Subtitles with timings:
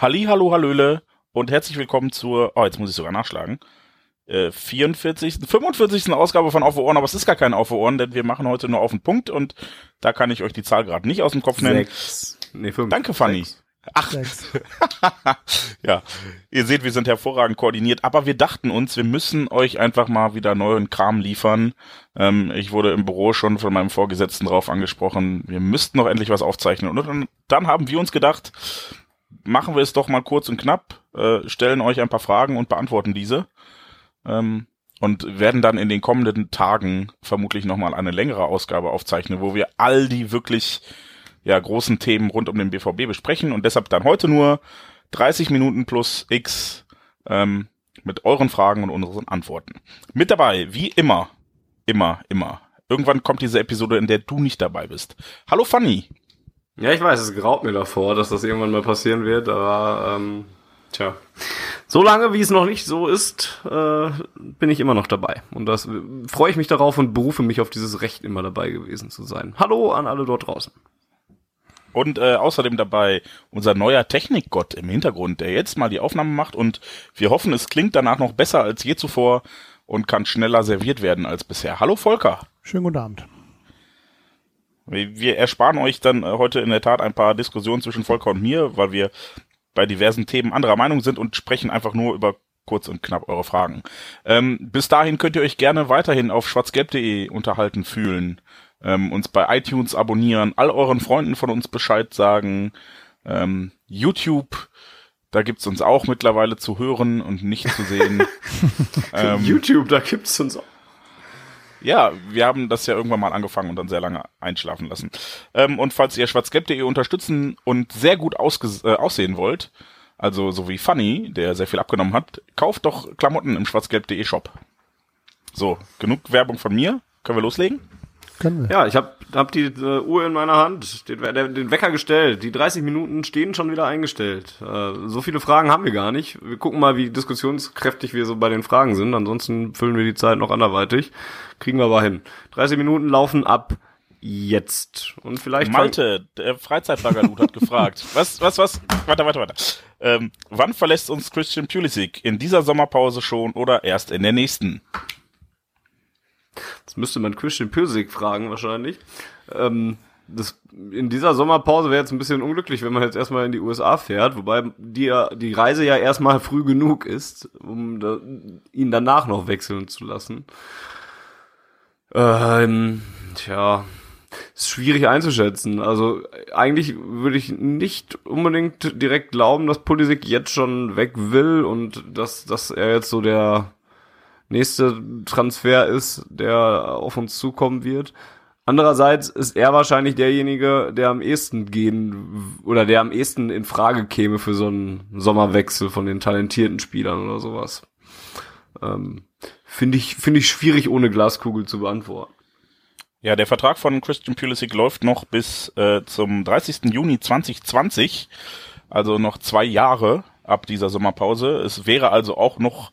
[0.00, 3.58] Halli, hallo, hallöle und herzlich willkommen zur, oh, jetzt muss ich sogar nachschlagen,
[4.24, 6.10] äh, 44., 45.
[6.14, 8.70] Ausgabe von Auf Ohren, aber es ist gar kein Auf Ohren, denn wir machen heute
[8.70, 9.54] nur auf den Punkt und
[10.00, 11.84] da kann ich euch die Zahl gerade nicht aus dem Kopf nennen.
[11.84, 12.38] Sechs.
[12.54, 12.88] Nee, fünf.
[12.88, 13.44] Danke, Fanny.
[13.44, 13.62] Sechs.
[13.92, 14.14] Ach,
[15.82, 16.02] ja,
[16.50, 20.34] ihr seht, wir sind hervorragend koordiniert, aber wir dachten uns, wir müssen euch einfach mal
[20.34, 21.74] wieder neuen Kram liefern.
[22.16, 26.30] Ähm, ich wurde im Büro schon von meinem Vorgesetzten drauf angesprochen, wir müssten noch endlich
[26.30, 26.90] was aufzeichnen.
[26.90, 28.52] Und dann, dann haben wir uns gedacht,
[29.44, 32.68] machen wir es doch mal kurz und knapp, äh, stellen euch ein paar Fragen und
[32.68, 33.46] beantworten diese.
[34.24, 34.66] Ähm,
[35.00, 39.68] und werden dann in den kommenden Tagen vermutlich nochmal eine längere Ausgabe aufzeichnen, wo wir
[39.78, 40.82] all die wirklich
[41.42, 44.60] ja, großen Themen rund um den BVB besprechen und deshalb dann heute nur
[45.12, 46.84] 30 Minuten plus X
[47.26, 47.68] ähm,
[48.04, 49.80] mit euren Fragen und unseren Antworten.
[50.12, 51.30] Mit dabei, wie immer,
[51.86, 52.60] immer, immer.
[52.88, 55.16] Irgendwann kommt diese Episode, in der du nicht dabei bist.
[55.50, 56.08] Hallo Fanny.
[56.80, 60.46] Ja, ich weiß, es graut mir davor, dass das irgendwann mal passieren wird, aber ähm,
[60.92, 61.14] tja.
[61.86, 65.42] So lange, wie es noch nicht so ist, äh, bin ich immer noch dabei.
[65.50, 65.90] Und das äh,
[66.26, 69.54] freue ich mich darauf und berufe mich auf dieses Recht, immer dabei gewesen zu sein.
[69.58, 70.72] Hallo an alle dort draußen.
[71.92, 73.20] Und äh, außerdem dabei
[73.50, 76.80] unser neuer Technikgott im Hintergrund, der jetzt mal die Aufnahme macht und
[77.14, 79.42] wir hoffen, es klingt danach noch besser als je zuvor
[79.84, 81.78] und kann schneller serviert werden als bisher.
[81.78, 82.40] Hallo Volker.
[82.62, 83.26] Schönen guten Abend.
[84.90, 88.42] Wir ersparen euch dann äh, heute in der Tat ein paar Diskussionen zwischen Volker und
[88.42, 89.10] mir, weil wir
[89.74, 92.34] bei diversen Themen anderer Meinung sind und sprechen einfach nur über
[92.66, 93.82] kurz und knapp eure Fragen.
[94.24, 98.40] Ähm, bis dahin könnt ihr euch gerne weiterhin auf schwarzgelb.de unterhalten fühlen,
[98.82, 102.72] ähm, uns bei iTunes abonnieren, all euren Freunden von uns Bescheid sagen,
[103.24, 104.68] ähm, YouTube,
[105.30, 108.24] da gibt's uns auch mittlerweile zu hören und nicht zu sehen.
[109.12, 110.64] ähm, YouTube, da gibt's uns auch.
[111.80, 115.10] Ja, wir haben das ja irgendwann mal angefangen und dann sehr lange einschlafen lassen.
[115.54, 119.70] Ähm, und falls ihr schwarzgelb.de unterstützen und sehr gut ausge äh, aussehen wollt,
[120.18, 124.50] also so wie Funny, der sehr viel abgenommen hat, kauft doch Klamotten im schwarzgelb.de Shop.
[125.54, 127.00] So, genug Werbung von mir.
[127.24, 127.80] Können wir loslegen?
[128.40, 128.74] Können wir.
[128.74, 132.42] Ja, ich habe hab die äh, Uhr in meiner Hand, den, den, den Wecker gestellt.
[132.42, 134.54] Die 30 Minuten stehen schon wieder eingestellt.
[134.62, 136.38] Äh, so viele Fragen haben wir gar nicht.
[136.42, 139.14] Wir gucken mal, wie diskussionskräftig wir so bei den Fragen sind.
[139.14, 141.12] Ansonsten füllen wir die Zeit noch anderweitig.
[141.58, 142.22] Kriegen wir aber hin.
[142.52, 143.76] 30 Minuten laufen ab
[144.20, 145.14] jetzt.
[145.22, 145.70] Und vielleicht.
[145.70, 148.04] Malte, der Freizeitlagerlut hat gefragt.
[148.14, 148.80] Was, was, was?
[149.06, 149.54] Warte, warte, warte.
[150.00, 152.24] Ähm, wann verlässt uns Christian Pulisic?
[152.24, 154.80] In dieser Sommerpause schon oder erst in der nächsten?
[156.84, 158.98] Das müsste man Christian Pulisic fragen wahrscheinlich.
[159.52, 159.98] Ähm,
[160.34, 163.60] das, in dieser Sommerpause wäre jetzt ein bisschen unglücklich, wenn man jetzt erstmal in die
[163.60, 168.18] USA fährt, wobei die, die Reise ja erstmal früh genug ist, um da,
[168.72, 170.44] ihn danach noch wechseln zu lassen.
[172.12, 173.02] Ähm,
[173.34, 173.84] tja,
[174.54, 175.80] ist schwierig einzuschätzen.
[175.80, 176.22] Also
[176.52, 182.44] eigentlich würde ich nicht unbedingt direkt glauben, dass Pulisic jetzt schon weg will und dass,
[182.44, 183.72] dass er jetzt so der
[184.50, 188.12] nächste Transfer ist, der auf uns zukommen wird.
[188.66, 194.06] Andererseits ist er wahrscheinlich derjenige, der am ehesten gehen oder der am ehesten in Frage
[194.06, 197.82] käme für so einen Sommerwechsel von den talentierten Spielern oder sowas.
[198.82, 199.24] Ähm,
[199.64, 202.32] finde ich finde ich schwierig ohne Glaskugel zu beantworten.
[203.22, 206.92] Ja, der Vertrag von Christian Pulisic läuft noch bis äh, zum 30.
[206.92, 208.28] Juni 2020,
[208.88, 211.56] also noch zwei Jahre ab dieser Sommerpause.
[211.58, 212.92] Es wäre also auch noch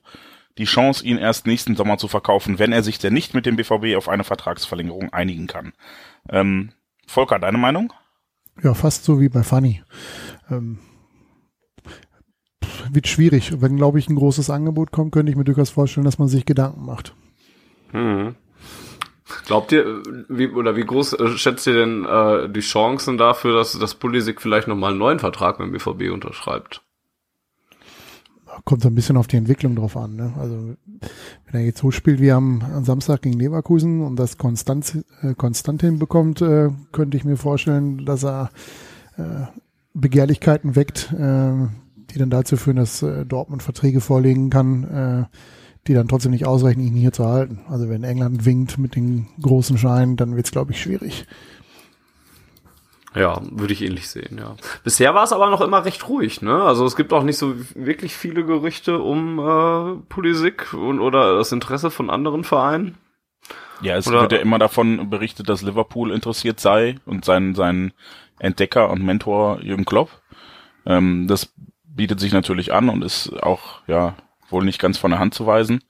[0.58, 3.56] die Chance, ihn erst nächsten Sommer zu verkaufen, wenn er sich denn nicht mit dem
[3.56, 5.74] BVB auf eine Vertragsverlängerung einigen kann.
[6.30, 6.72] Ähm,
[7.08, 7.94] Volker, deine Meinung?
[8.62, 9.84] Ja, fast so wie bei Funny.
[10.50, 10.80] Ähm,
[12.92, 13.62] wird schwierig.
[13.62, 16.46] Wenn, glaube ich, ein großes Angebot kommt, könnte ich mir durchaus vorstellen, dass man sich
[16.46, 17.14] Gedanken macht.
[17.92, 18.36] Hm.
[19.46, 23.78] Glaubt ihr, wie, oder wie groß äh, schätzt ihr denn äh, die Chancen dafür, dass,
[23.78, 26.82] dass Pulisic vielleicht nochmal einen neuen Vertrag mit dem BVB unterschreibt?
[28.68, 30.18] Kommt so ein bisschen auf die Entwicklung drauf an.
[30.18, 30.34] Ne?
[30.38, 30.76] Also
[31.46, 35.34] wenn er jetzt so spielt wie am, am Samstag gegen Leverkusen und das konstant, äh,
[35.36, 38.50] konstant hinbekommt, äh, könnte ich mir vorstellen, dass er
[39.16, 39.46] äh,
[39.94, 41.54] Begehrlichkeiten weckt, äh,
[42.10, 45.38] die dann dazu führen, dass äh, Dortmund Verträge vorlegen kann, äh,
[45.88, 47.60] die dann trotzdem nicht ausreichen, ihn hier zu halten.
[47.70, 51.26] Also wenn England winkt mit den großen Scheinen, dann wird es, glaube ich, schwierig.
[53.16, 54.56] Ja, würde ich ähnlich sehen, ja.
[54.84, 56.64] Bisher war es aber noch immer recht ruhig, ne?
[56.64, 61.52] Also es gibt auch nicht so wirklich viele Gerüchte um äh, Pulisic und oder das
[61.52, 62.98] Interesse von anderen Vereinen.
[63.82, 67.94] Ja, es Oder- wird ja immer davon berichtet, dass Liverpool interessiert sei und sein, sein
[68.40, 70.10] Entdecker und Mentor Jürgen Klopp.
[70.86, 74.16] Ähm, das bietet sich natürlich an und ist auch, ja,
[74.50, 75.82] wohl nicht ganz von der Hand zu weisen.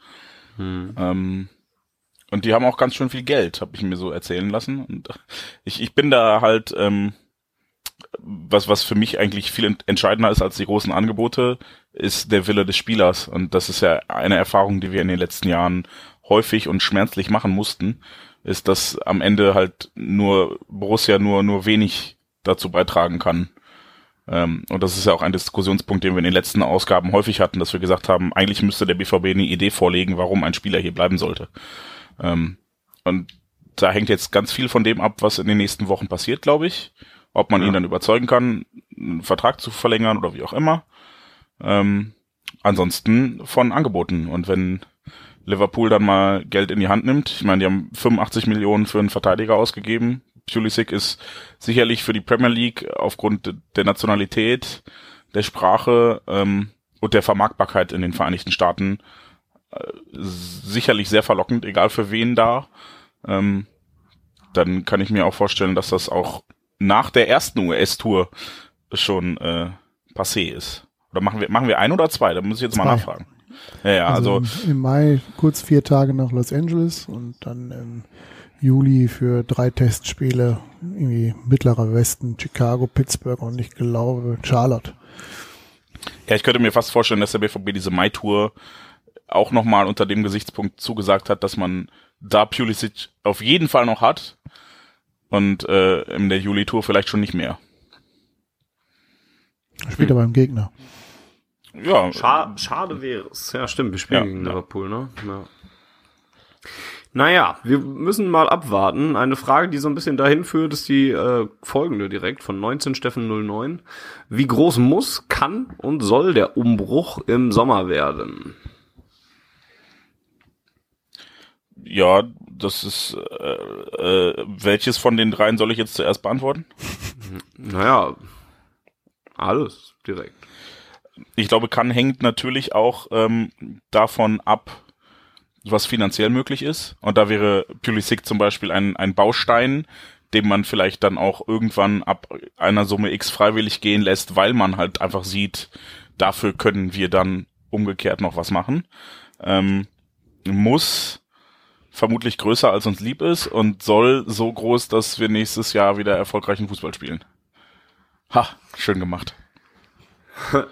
[0.60, 1.50] Ähm,
[2.32, 4.84] und die haben auch ganz schön viel Geld, habe ich mir so erzählen lassen.
[4.86, 5.10] Und
[5.64, 7.14] ich, ich bin da halt, ähm,
[8.20, 11.58] was, was für mich eigentlich viel ent- entscheidender ist als die großen Angebote,
[11.94, 13.28] ist der Wille des Spielers.
[13.28, 15.88] Und das ist ja eine Erfahrung, die wir in den letzten Jahren
[16.28, 18.02] häufig und schmerzlich machen mussten,
[18.44, 23.50] ist, dass am Ende halt nur Borussia nur, nur wenig dazu beitragen kann.
[24.28, 27.40] Ähm, und das ist ja auch ein Diskussionspunkt, den wir in den letzten Ausgaben häufig
[27.40, 30.80] hatten, dass wir gesagt haben, eigentlich müsste der BVB eine Idee vorlegen, warum ein Spieler
[30.80, 31.48] hier bleiben sollte.
[32.20, 32.58] Ähm,
[33.04, 33.32] und
[33.76, 36.68] da hängt jetzt ganz viel von dem ab, was in den nächsten Wochen passiert, glaube
[36.68, 36.94] ich.
[37.34, 37.68] Ob man Ja.
[37.68, 38.66] ihn dann überzeugen kann,
[38.98, 40.84] einen Vertrag zu verlängern oder wie auch immer.
[41.62, 42.14] Ähm,
[42.64, 44.28] ansonsten von Angeboten.
[44.28, 44.82] Und wenn
[45.46, 49.00] Liverpool dann mal Geld in die Hand nimmt, ich meine, die haben 85 Millionen für
[49.00, 50.22] einen Verteidiger ausgegeben.
[50.52, 51.22] Pulisic ist
[51.60, 54.82] sicherlich für die Premier League aufgrund der Nationalität,
[55.34, 56.70] der Sprache ähm,
[57.02, 59.00] und der Vermarktbarkeit in den Vereinigten Staaten
[60.12, 62.68] sicherlich sehr verlockend, egal für wen da.
[63.28, 63.68] Ähm,
[64.54, 66.44] dann kann ich mir auch vorstellen, dass das auch
[66.80, 68.30] nach der ersten US-Tour
[68.94, 69.70] schon äh,
[70.16, 70.88] passé ist.
[71.12, 72.34] Oder machen wir, machen wir ein oder zwei?
[72.34, 72.92] Da muss ich jetzt mal Zwei.
[72.96, 73.26] nachfragen.
[73.84, 77.72] Ja, ja, also, Also, im, im Mai kurz vier Tage nach Los Angeles und dann
[77.72, 78.04] im
[78.62, 84.94] Juli für drei Testspiele irgendwie mittlerer Westen, Chicago, Pittsburgh und ich glaube Charlotte.
[86.28, 88.54] ja, ich könnte mir fast vorstellen, dass der BVB diese Mai-Tour
[89.28, 91.90] auch nochmal unter dem Gesichtspunkt zugesagt hat, dass man
[92.20, 94.38] da Pulisic auf jeden Fall noch hat
[95.30, 97.60] und äh, in der Juli-Tour vielleicht schon nicht mehr.
[99.90, 100.72] Spielt aber im Gegner.
[101.74, 103.52] Ja, Scha schade wäre es.
[103.54, 104.50] Ja, stimmt, wir spielen Ja, gegen ja.
[104.50, 105.10] Liverpool, ne?
[105.28, 105.44] Ja.
[107.14, 109.16] Naja, wir müssen mal abwarten.
[109.16, 112.96] Eine Frage, die so ein bisschen dahin führt, ist die äh, folgende direkt von 19
[112.96, 113.82] Steffen 09.
[114.30, 118.56] Wie groß muss, kann und soll der Umbruch im Sommer werden?
[121.90, 126.66] Ja, das ist äh, äh, welches von den dreien soll ich jetzt zuerst beantworten?
[127.58, 128.16] Naja,
[129.36, 130.34] alles direkt.
[131.36, 133.52] ich glaube, kann hängt natürlich auch ähm,
[133.92, 134.72] davon ab,
[135.66, 136.96] was finanziell möglich ist.
[137.02, 139.86] Und da wäre Pulisic zum Beispiel ein, ein Baustein,
[140.34, 144.78] den man vielleicht dann auch irgendwann ab einer Summe X freiwillig gehen lässt, weil man
[144.78, 145.70] halt einfach sieht,
[146.18, 148.88] dafür können wir dann umgekehrt noch was machen.
[149.42, 149.88] Ähm,
[150.48, 151.22] muss
[151.98, 156.16] vermutlich größer als uns lieb ist und soll so groß, dass wir nächstes Jahr wieder
[156.16, 157.24] erfolgreichen Fußball spielen.
[158.34, 158.48] Ha,
[158.78, 159.34] schön gemacht.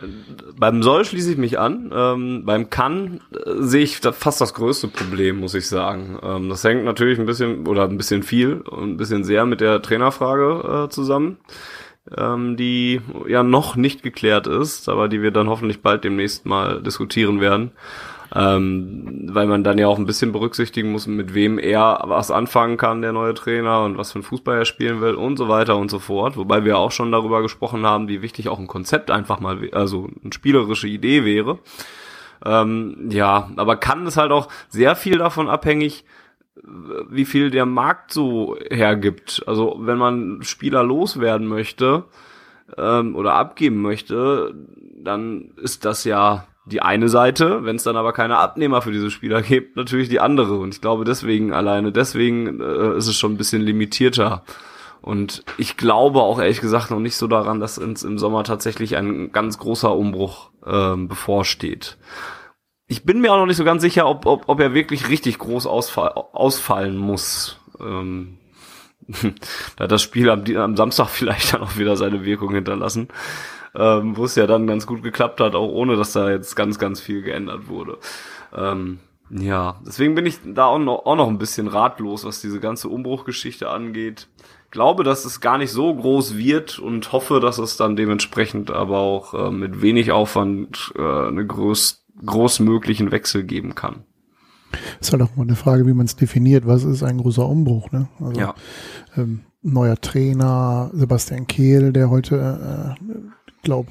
[0.55, 1.91] Beim Soll schließe ich mich an.
[1.91, 6.19] Ähm, beim Kann äh, sehe ich da fast das größte Problem, muss ich sagen.
[6.21, 9.61] Ähm, das hängt natürlich ein bisschen oder ein bisschen viel und ein bisschen sehr mit
[9.61, 11.39] der Trainerfrage äh, zusammen,
[12.15, 16.83] ähm, die ja noch nicht geklärt ist, aber die wir dann hoffentlich bald demnächst mal
[16.83, 17.71] diskutieren werden.
[18.33, 22.77] Ähm, weil man dann ja auch ein bisschen berücksichtigen muss, mit wem er was anfangen
[22.77, 25.77] kann, der neue Trainer, und was für ein Fußball er spielen will und so weiter
[25.77, 26.35] und so fort.
[26.37, 30.09] Wobei wir auch schon darüber gesprochen haben, wie wichtig auch ein Konzept einfach mal, also
[30.23, 31.59] eine spielerische Idee wäre.
[32.43, 36.03] Ähm, ja, aber kann es halt auch sehr viel davon abhängig,
[37.09, 39.43] wie viel der Markt so hergibt.
[39.45, 42.05] Also wenn man Spieler loswerden möchte
[42.77, 44.55] ähm, oder abgeben möchte,
[44.97, 47.63] dann ist das ja die eine Seite.
[47.63, 50.55] Wenn es dann aber keine Abnehmer für diese Spieler gibt, natürlich die andere.
[50.55, 54.43] Und ich glaube deswegen, alleine deswegen äh, ist es schon ein bisschen limitierter.
[55.01, 58.97] Und ich glaube auch ehrlich gesagt noch nicht so daran, dass uns im Sommer tatsächlich
[58.97, 61.97] ein ganz großer Umbruch ähm, bevorsteht.
[62.87, 65.37] Ich bin mir auch noch nicht so ganz sicher, ob, ob, ob er wirklich richtig
[65.37, 67.59] groß ausfall, ausfallen muss.
[67.79, 68.39] Ähm,
[69.77, 73.09] da hat das Spiel am, am Samstag vielleicht dann auch wieder seine Wirkung hinterlassen,
[73.77, 76.79] ähm, wo es ja dann ganz gut geklappt hat, auch ohne dass da jetzt ganz,
[76.79, 77.97] ganz viel geändert wurde.
[78.55, 82.59] Ähm, ja, deswegen bin ich da auch noch, auch noch ein bisschen ratlos, was diese
[82.59, 84.27] ganze Umbruchgeschichte angeht.
[84.71, 88.99] Glaube, dass es gar nicht so groß wird und hoffe, dass es dann dementsprechend aber
[88.99, 94.03] auch äh, mit wenig Aufwand äh, eine groß, großmöglichen Wechsel geben kann.
[94.99, 96.67] Ist halt auch mal eine Frage, wie man es definiert.
[96.67, 97.91] Was ist ein großer Umbruch?
[97.91, 98.09] Ne?
[98.19, 98.53] Also, Ja.
[99.15, 103.05] ähm, neuer Trainer, Sebastian Kehl, der heute, äh,
[103.65, 103.87] glaub,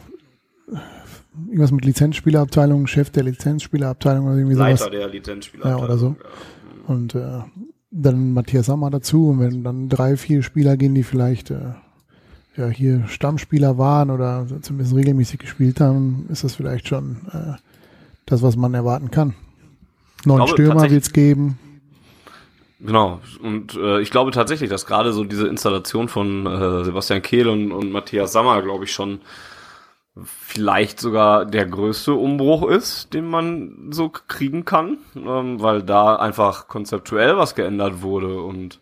[1.47, 4.91] irgendwas mit Lizenzspielerabteilung, Chef der Lizenzspielerabteilung oder irgendwie Leiter sowas.
[4.91, 5.69] der Lizenzspieler.
[5.69, 6.17] Ja, oder so.
[6.87, 7.41] Und äh,
[7.91, 9.29] dann Matthias Sammer dazu.
[9.29, 11.75] Und wenn dann drei, vier Spieler gehen, die vielleicht äh,
[12.57, 17.59] ja hier Stammspieler waren oder zumindest regelmäßig gespielt haben, ist das vielleicht schon äh,
[18.27, 19.35] das, was man erwarten kann.
[20.25, 21.59] Neun glaube, Stürmer tatsächlich- wird's geben.
[22.81, 23.21] Genau.
[23.43, 27.73] Und äh, ich glaube tatsächlich, dass gerade so diese Installation von äh, Sebastian Kehl und,
[27.73, 29.21] und Matthias Sammer, glaube ich, schon
[30.23, 36.69] vielleicht sogar der größte Umbruch ist, den man so kriegen kann, ähm, weil da einfach
[36.69, 38.81] konzeptuell was geändert wurde und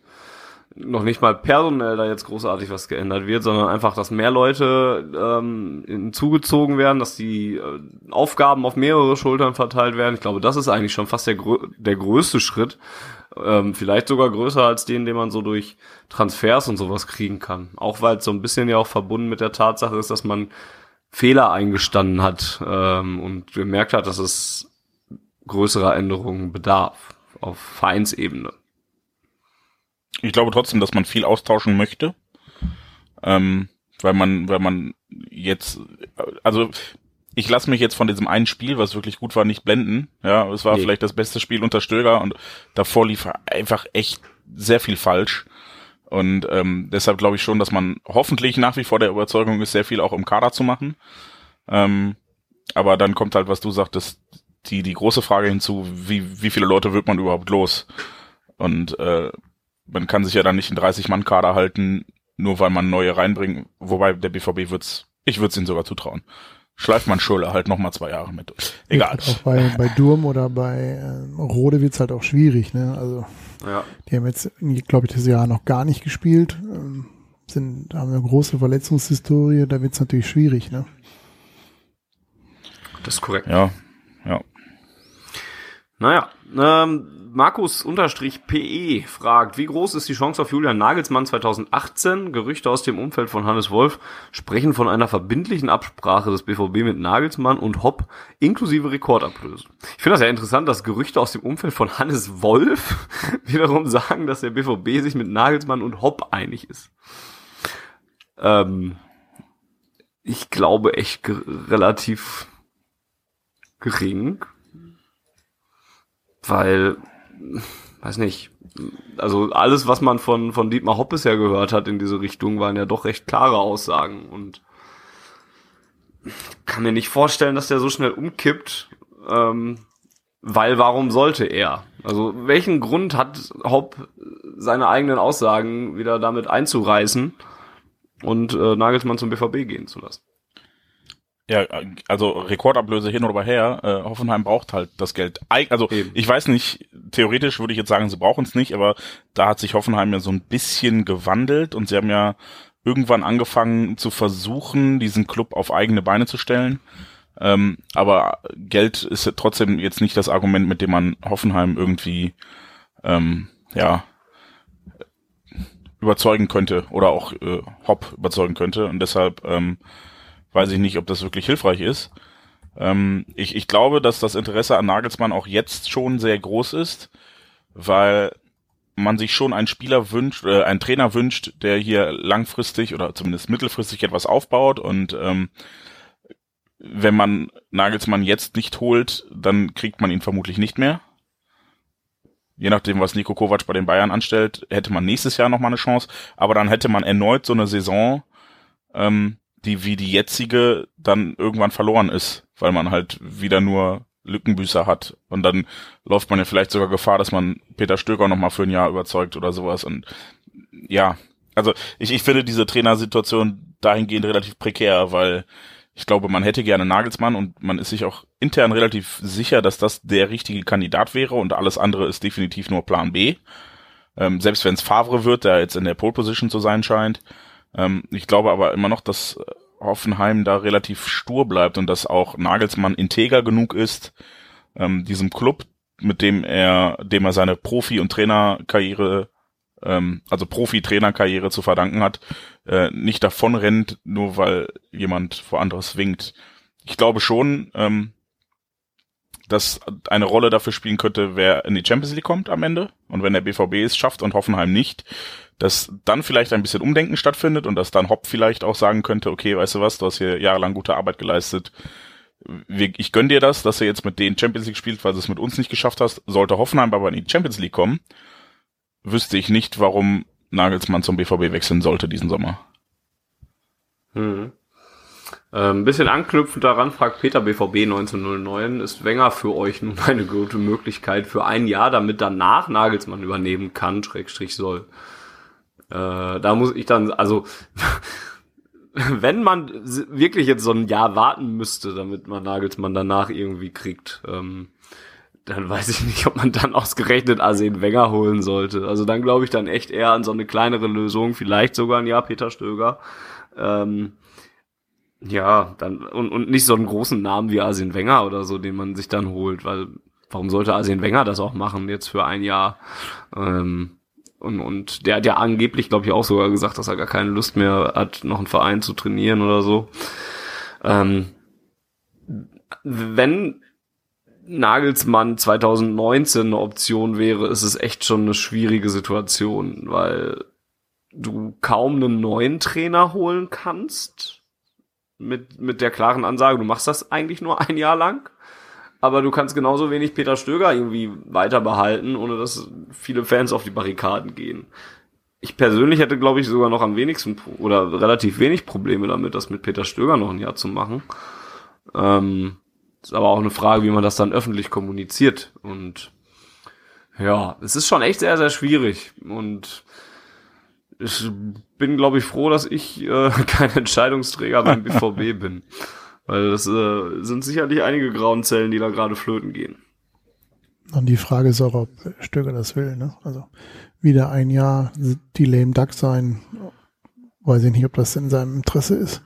[0.75, 5.07] noch nicht mal personell da jetzt großartig was geändert wird, sondern einfach, dass mehr Leute
[5.15, 10.15] ähm, hinzugezogen werden, dass die äh, Aufgaben auf mehrere Schultern verteilt werden.
[10.15, 12.79] Ich glaube, das ist eigentlich schon fast der, grö der größte Schritt.
[13.35, 15.77] Ähm, vielleicht sogar größer als den, den man so durch
[16.09, 17.69] Transfers und sowas kriegen kann.
[17.75, 20.49] Auch weil es so ein bisschen ja auch verbunden mit der Tatsache ist, dass man
[21.15, 24.71] Fehler eingestanden hat ähm, und gemerkt hat, dass es
[25.45, 28.51] größerer Änderungen bedarf auf Vereinsebene.
[30.23, 32.15] Ich glaube trotzdem, dass man viel austauschen möchte.
[33.21, 33.69] Ähm,
[34.01, 34.95] weil man, weil man
[35.29, 35.79] jetzt,
[36.43, 36.71] also
[37.35, 40.07] ich lasse mich jetzt von diesem einen Spiel, was wirklich gut war, nicht blenden.
[40.23, 40.81] Ja, es war Nee.
[40.81, 42.33] vielleicht das beste Spiel unter Stöger und
[42.73, 44.19] davor lief einfach echt
[44.55, 45.45] sehr viel falsch.
[46.13, 49.71] Und ähm, deshalb glaube ich schon, dass man hoffentlich nach wie vor der Überzeugung ist,
[49.71, 50.95] sehr viel auch im Kader zu machen.
[51.67, 52.15] Ähm,
[52.75, 54.19] aber dann kommt halt, was du sagtest,
[54.67, 57.87] die, die große Frage hinzu, wie, wie viele Leute wird man überhaupt los?
[58.57, 59.31] Und äh,
[59.87, 62.05] man kann sich ja dann nicht in 30-Mann-Kader halten,
[62.37, 63.67] nur weil man neue reinbringt.
[63.79, 66.21] Wobei der BVB wird's, ich würde es ihnen sogar zutrauen.
[66.75, 68.53] Schleift man Schule halt noch mal zwei Jahre mit.
[68.87, 69.09] Egal.
[69.09, 72.75] Halt auch bei, bei Durm oder bei äh, Rode wird's halt auch schwierig.
[72.75, 72.95] Ne?
[72.95, 73.25] Also
[73.63, 73.83] Ja.
[74.09, 74.51] die haben jetzt,
[74.87, 76.57] glaube ich, das Jahr noch gar nicht gespielt.
[76.61, 77.05] Ähm,
[77.49, 79.65] sind, haben eine große Verletzungshistorie.
[79.67, 80.71] Da wird's natürlich schwierig.
[80.71, 80.85] Ne?
[83.03, 83.47] Das ist korrekt.
[83.47, 83.71] Ja.
[86.03, 92.33] Naja, ähm, Markus-PE fragt, wie groß ist die Chance auf Julian Nagelsmann 2018?
[92.33, 93.99] Gerüchte aus dem Umfeld von Hannes Wolf
[94.33, 99.63] sprechen von einer verbindlichen Absprache des BVB mit Nagelsmann und Hopp inklusive Rekordablöse.
[99.95, 103.07] Ich finde das ja interessant, dass Gerüchte aus dem Umfeld von Hannes Wolf
[103.45, 106.91] wiederum sagen, dass der BVB sich mit Nagelsmann und Hopp einig ist.
[108.37, 108.97] Ähm,
[110.21, 111.29] ich glaube echt
[111.69, 112.47] relativ
[113.79, 114.43] gering
[116.47, 116.97] weil,
[118.01, 118.51] weiß nicht,
[119.17, 122.75] also alles, was man von, von Dietmar Hopp bisher gehört hat in diese Richtung, waren
[122.75, 124.61] ja doch recht klare Aussagen und
[126.65, 128.89] kann mir nicht vorstellen, dass der so schnell umkippt,
[129.29, 129.79] ähm,
[130.41, 131.83] weil warum sollte er?
[132.03, 134.09] Also welchen Grund hat Hopp
[134.57, 137.33] seine eigenen Aussagen wieder damit einzureißen
[138.23, 140.21] und äh, Nagelsmann zum BVB gehen zu lassen?
[141.49, 141.65] Ja,
[142.07, 145.41] also Rekordablöse hin oder her, äh, Hoffenheim braucht halt das Geld.
[145.49, 146.11] Also Eben.
[146.13, 148.95] ich weiß nicht, theoretisch würde ich jetzt sagen, sie brauchen es nicht, aber
[149.33, 152.35] da hat sich Hoffenheim ja so ein bisschen gewandelt und sie haben ja
[152.85, 156.79] irgendwann angefangen zu versuchen, diesen Club auf eigene Beine zu stellen.
[157.39, 162.33] Ähm, aber Geld ist ja trotzdem jetzt nicht das Argument, mit dem man Hoffenheim irgendwie
[163.03, 164.05] ähm, ja
[165.99, 168.85] überzeugen könnte oder auch äh, Hopp überzeugen könnte.
[168.85, 169.77] Und deshalb ähm,
[170.53, 172.11] weiß ich nicht, ob das wirklich hilfreich ist.
[172.77, 177.09] Ähm, ich, ich glaube, dass das Interesse an Nagelsmann auch jetzt schon sehr groß ist,
[177.73, 178.31] weil
[178.95, 183.49] man sich schon einen Spieler wünscht, äh, einen Trainer wünscht, der hier langfristig oder zumindest
[183.49, 185.49] mittelfristig etwas aufbaut und ähm,
[186.85, 190.99] wenn man Nagelsmann jetzt nicht holt, dann kriegt man ihn vermutlich nicht mehr.
[192.57, 195.77] Je nachdem, was Nico Kovac bei den Bayern anstellt, hätte man nächstes Jahr nochmal eine
[195.77, 198.23] Chance, aber dann hätte man erneut so eine Saison,
[198.93, 204.85] ähm, die wie die jetzige dann irgendwann verloren ist, weil man halt wieder nur Lückenbüßer
[204.85, 205.67] hat und dann
[206.05, 208.89] läuft man ja vielleicht sogar Gefahr, dass man Peter Stöger noch mal für ein Jahr
[208.89, 210.05] überzeugt oder sowas und
[210.87, 211.17] ja,
[211.55, 215.45] also ich, ich finde diese Trainersituation dahingehend relativ prekär, weil
[215.95, 219.77] ich glaube, man hätte gerne Nagelsmann und man ist sich auch intern relativ sicher, dass
[219.77, 223.35] das der richtige Kandidat wäre und alles andere ist definitiv nur Plan B.
[224.17, 227.19] Ähm, selbst wenn es Favre wird, der jetzt in der Pole Position zu sein scheint.
[227.75, 229.39] Ähm, ich glaube aber immer noch, dass
[229.79, 234.13] Hoffenheim da relativ stur bleibt und dass auch Nagelsmann integer genug ist,
[234.75, 235.65] ähm, diesem Club,
[235.99, 239.29] mit dem er, dem er seine Profi- und Trainerkarriere,
[239.83, 242.19] ähm, also Profi-Trainerkarriere zu verdanken hat,
[242.65, 246.33] äh, nicht davon rennt, nur weil jemand vor anderes winkt.
[246.85, 248.13] Ich glaube schon, ähm,
[249.49, 252.91] dass eine Rolle dafür spielen könnte, wer in die Champions League kommt am Ende.
[253.09, 255.03] Und wenn der BVB es schafft und Hoffenheim nicht,
[255.59, 259.31] dass dann vielleicht ein bisschen Umdenken stattfindet und dass dann Hopp vielleicht auch sagen könnte,
[259.31, 261.71] okay, weißt du was, du hast hier jahrelang gute Arbeit geleistet,
[262.67, 265.29] ich gönn dir das, dass er jetzt mit denen Champions League spielt, weil du es
[265.29, 266.21] mit uns nicht geschafft hast.
[266.27, 267.99] Sollte Hoffenheim aber in die Champions League kommen,
[269.03, 272.59] wüsste ich nicht, warum Nagelsmann zum BVB wechseln sollte diesen Sommer.
[274.13, 274.51] Hm.
[275.51, 280.57] Ein bisschen anknüpfend daran fragt Peter BVB 1909, ist Wenger für euch nun eine gute
[280.57, 284.85] Möglichkeit für ein Jahr, damit danach Nagelsmann übernehmen kann, Schrägstrich soll?
[285.93, 287.45] Äh, da muss ich dann, also
[288.93, 294.23] wenn man wirklich jetzt so ein Jahr warten müsste, damit man Nagelsmann danach irgendwie kriegt,
[294.27, 294.69] ähm,
[295.45, 298.87] dann weiß ich nicht, ob man dann ausgerechnet Arsene Wenger holen sollte.
[298.87, 302.07] Also dann glaube ich dann echt eher an so eine kleinere Lösung, vielleicht sogar ein
[302.07, 302.99] Jahr Peter Stöger.
[303.55, 304.13] Ähm,
[305.19, 308.75] ja, dann und, und nicht so einen großen Namen wie Arsene Wenger oder so, den
[308.75, 309.89] man sich dann holt, weil
[310.31, 312.77] warum sollte Arsene Wenger das auch machen jetzt für ein Jahr?
[313.35, 313.97] Ähm,
[314.43, 317.29] und, und der hat ja angeblich, glaube ich, auch sogar gesagt, dass er gar keine
[317.29, 319.87] Lust mehr hat, noch einen Verein zu trainieren oder so.
[320.83, 321.27] Ähm,
[322.83, 323.61] wenn
[324.45, 330.43] Nagelsmann 2019 eine Option wäre, ist es echt schon eine schwierige Situation, weil
[331.13, 334.41] du kaum einen neuen Trainer holen kannst
[335.17, 338.29] mit, mit der klaren Ansage, du machst das eigentlich nur ein Jahr lang,
[339.03, 343.65] aber du kannst genauso wenig Peter Stöger irgendwie weiter behalten, ohne dass viele Fans auf
[343.65, 344.65] die Barrikaden gehen.
[345.41, 349.49] Ich persönlich hätte, glaube ich, sogar noch am wenigsten oder relativ wenig Probleme damit, das
[349.49, 351.03] mit Peter Stöger noch ein Jahr zu machen.
[351.93, 352.55] Ähm,
[353.01, 355.51] ist aber auch eine Frage, wie man das dann öffentlich kommuniziert.
[355.61, 356.13] Und
[357.19, 359.11] ja, es ist schon echt sehr, sehr schwierig.
[359.21, 359.83] Und
[360.97, 361.29] ich
[361.77, 365.63] bin, glaube ich, froh, dass ich äh, kein Entscheidungsträger beim BVB bin.
[366.25, 369.75] Weil das äh, sind sicherlich einige grauen Zellen, die da gerade flöten gehen.
[370.93, 371.89] Und die Frage ist auch, ob
[372.19, 372.95] Stöger das will.
[372.95, 373.15] Ne?
[373.23, 373.45] Also
[374.01, 374.91] wieder ein Jahr
[375.37, 376.41] die lame duck sein.
[377.41, 379.21] Weiß ich nicht, ob das in seinem Interesse ist.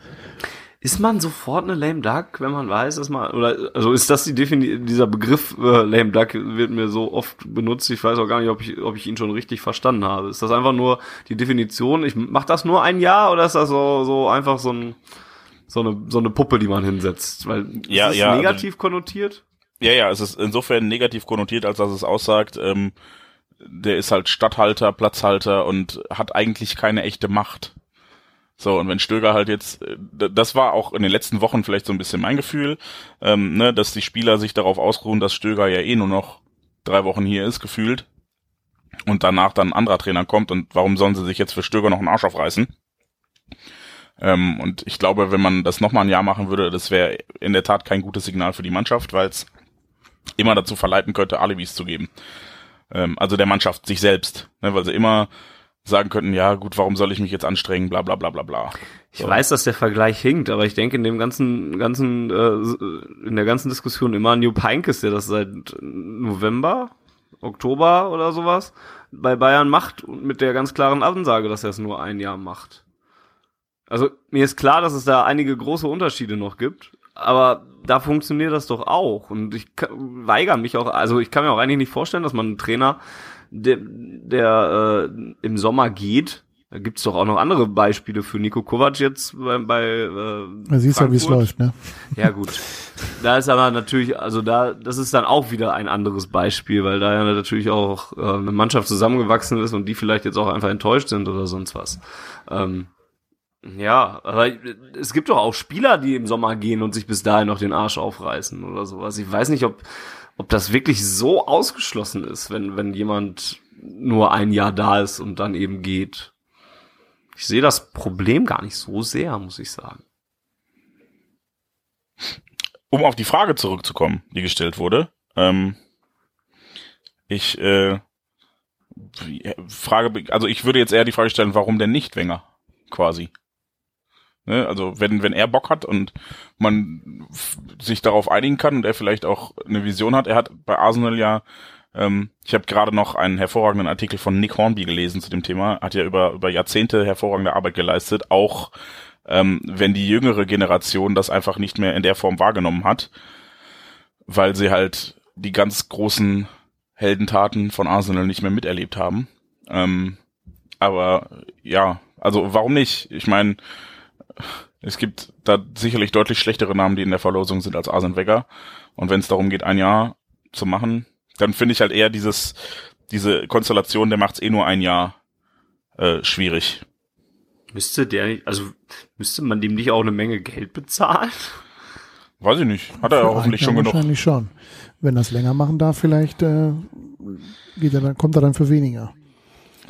[0.80, 4.24] Ist man sofort eine lame duck, wenn man weiß, dass man oder also ist das
[4.24, 8.28] die Defini dieser Begriff äh, lame duck wird mir so oft benutzt, ich weiß auch
[8.28, 10.30] gar nicht, ob ich ob ich ihn schon richtig verstanden habe.
[10.30, 11.00] Ist das einfach nur
[11.30, 14.72] die Definition, ich mach das nur ein Jahr oder ist das so so einfach so
[14.72, 14.96] ein
[15.68, 19.44] so eine so eine Puppe, die man hinsetzt, weil ja, ist ja, negativ also, konnotiert?
[19.80, 22.94] Ja, ja, es ist insofern negativ konnotiert, als dass es aussagt, ähm,
[23.60, 27.76] der ist halt Stadthalter, Platzhalter und hat eigentlich keine echte Macht.
[28.60, 29.98] So, und wenn Stöger halt jetzt, äh,
[30.32, 32.78] das war auch in den letzten Wochen vielleicht so ein bisschen mein Gefühl,
[33.22, 36.42] ähm, ne, dass die Spieler sich darauf ausruhen, dass Stöger ja eh nur noch
[36.84, 38.06] drei Wochen hier ist, gefühlt.
[39.06, 41.92] Und danach dann ein anderer Trainer kommt und warum sollen sie sich jetzt für Stöger
[41.92, 42.68] noch einen Arsch aufreißen?
[44.20, 47.54] Ähm, und ich glaube, wenn man das nochmal ein Jahr machen würde, das wäre in
[47.54, 49.46] der Tat kein gutes Signal für die Mannschaft, weil es
[50.38, 52.10] immer dazu verleiten könnte, Alibis zu geben.
[52.92, 55.30] Ähm, also der Mannschaft sich selbst, ne, weil sie immer
[55.84, 58.72] sagen könnten, ja gut, warum soll ich mich jetzt anstrengen, bla bla bla bla bla.
[59.12, 63.36] Ich weiß, dass der Vergleich hinkt, aber ich denke in dem ganzen, ganzen, äh, in
[63.36, 65.48] der ganzen Diskussion immer an Jupp Heynckes, der das seit
[65.82, 66.90] November,
[67.40, 68.74] Oktober oder sowas
[69.12, 72.38] bei Bayern macht und mit der ganz klaren Ansage, dass er es nur ein Jahr
[72.38, 72.84] macht.
[73.90, 78.52] Also mir ist klar, dass es da einige große Unterschiede noch gibt, aber da funktioniert
[78.52, 81.92] das doch auch und ich weigere mich auch, also ich kann mir auch eigentlich nicht
[81.92, 83.00] vorstellen, dass man einen Trainer
[83.50, 86.44] der, der äh, im Sommer geht.
[86.70, 90.80] Da gibt's doch auch noch andere Beispiele für Nico Kovac jetzt bei, bei äh, Da
[90.80, 91.72] siehst ja, wie es läuft, ne?
[92.18, 92.60] Ja, gut.
[93.24, 97.00] Da ist aber natürlich, also da, das ist dann auch wieder ein anderes Beispiel, weil
[97.00, 100.68] da ja natürlich auch äh, eine Mannschaft zusammengewachsen ist und die vielleicht jetzt auch einfach
[100.68, 102.02] enttäuscht sind oder sonst was.
[102.52, 102.88] Ähm,
[103.64, 104.52] ja, aber
[104.96, 107.74] es gibt doch auch Spieler, die im Sommer gehen und sich bis dahin noch den
[107.74, 109.18] Arsch aufreißen oder sowas.
[109.18, 109.82] Ich weiß nicht, ob,
[110.38, 115.40] ob das wirklich so ausgeschlossen ist, wenn, wenn jemand nur ein Jahr da ist und
[115.40, 116.34] dann eben geht.
[117.36, 120.04] Ich sehe das Problem gar nicht so sehr, muss ich sagen.
[122.90, 125.76] Um auf die Frage zurückzukommen, die gestellt wurde, ähm,
[127.28, 128.00] ich äh,
[129.68, 132.44] frage, also ich würde jetzt eher die Frage stellen, warum denn nicht Wenger,
[132.90, 133.30] quasi.
[134.48, 134.68] Ne?
[134.68, 136.14] Also wenn, wenn er Bock hat und
[136.58, 137.28] man
[137.80, 141.18] sich darauf einigen kann und er vielleicht auch eine Vision hat, er hat bei Arsenal
[141.18, 141.44] ja,
[141.94, 145.80] ähm, ich habe gerade noch einen hervorragenden Artikel von Nick Hornby gelesen zu dem Thema,
[145.82, 148.72] hat ja über, über Jahrzehnte hervorragende Arbeit geleistet, auch
[149.28, 153.12] ähm, wenn die jüngere Generation das einfach nicht mehr in der Form wahrgenommen hat,
[154.26, 156.48] weil sie halt die ganz großen
[156.94, 159.28] Heldentaten von Arsenal nicht mehr miterlebt haben.
[159.70, 160.18] Ähm,
[160.80, 161.30] aber
[161.64, 163.12] ja, also warum nicht?
[163.12, 163.58] Ich meine,
[164.82, 168.46] es gibt da sicherlich deutlich schlechtere Namen, die in der Verlosung sind als Arsene Wenger.
[168.96, 170.18] Und wenn es darum geht, ein Jahr
[170.52, 171.06] zu machen,
[171.38, 172.54] dann finde ich halt eher dieses,
[173.12, 175.16] diese Konstellation, der macht's eh nur ein Jahr,
[175.98, 176.86] äh, schwierig.
[177.74, 178.72] Müsste der nicht, also
[179.18, 181.32] müsste man dem nicht auch eine Menge Geld bezahlen?
[182.40, 182.94] Weiß ich nicht.
[183.02, 183.94] Hat er ja hoffentlich schon genug.
[183.94, 184.50] Wahrscheinlich schon.
[185.02, 186.72] Wenn das länger machen darf, vielleicht äh,
[187.78, 189.14] geht er dann, kommt er dann für weniger.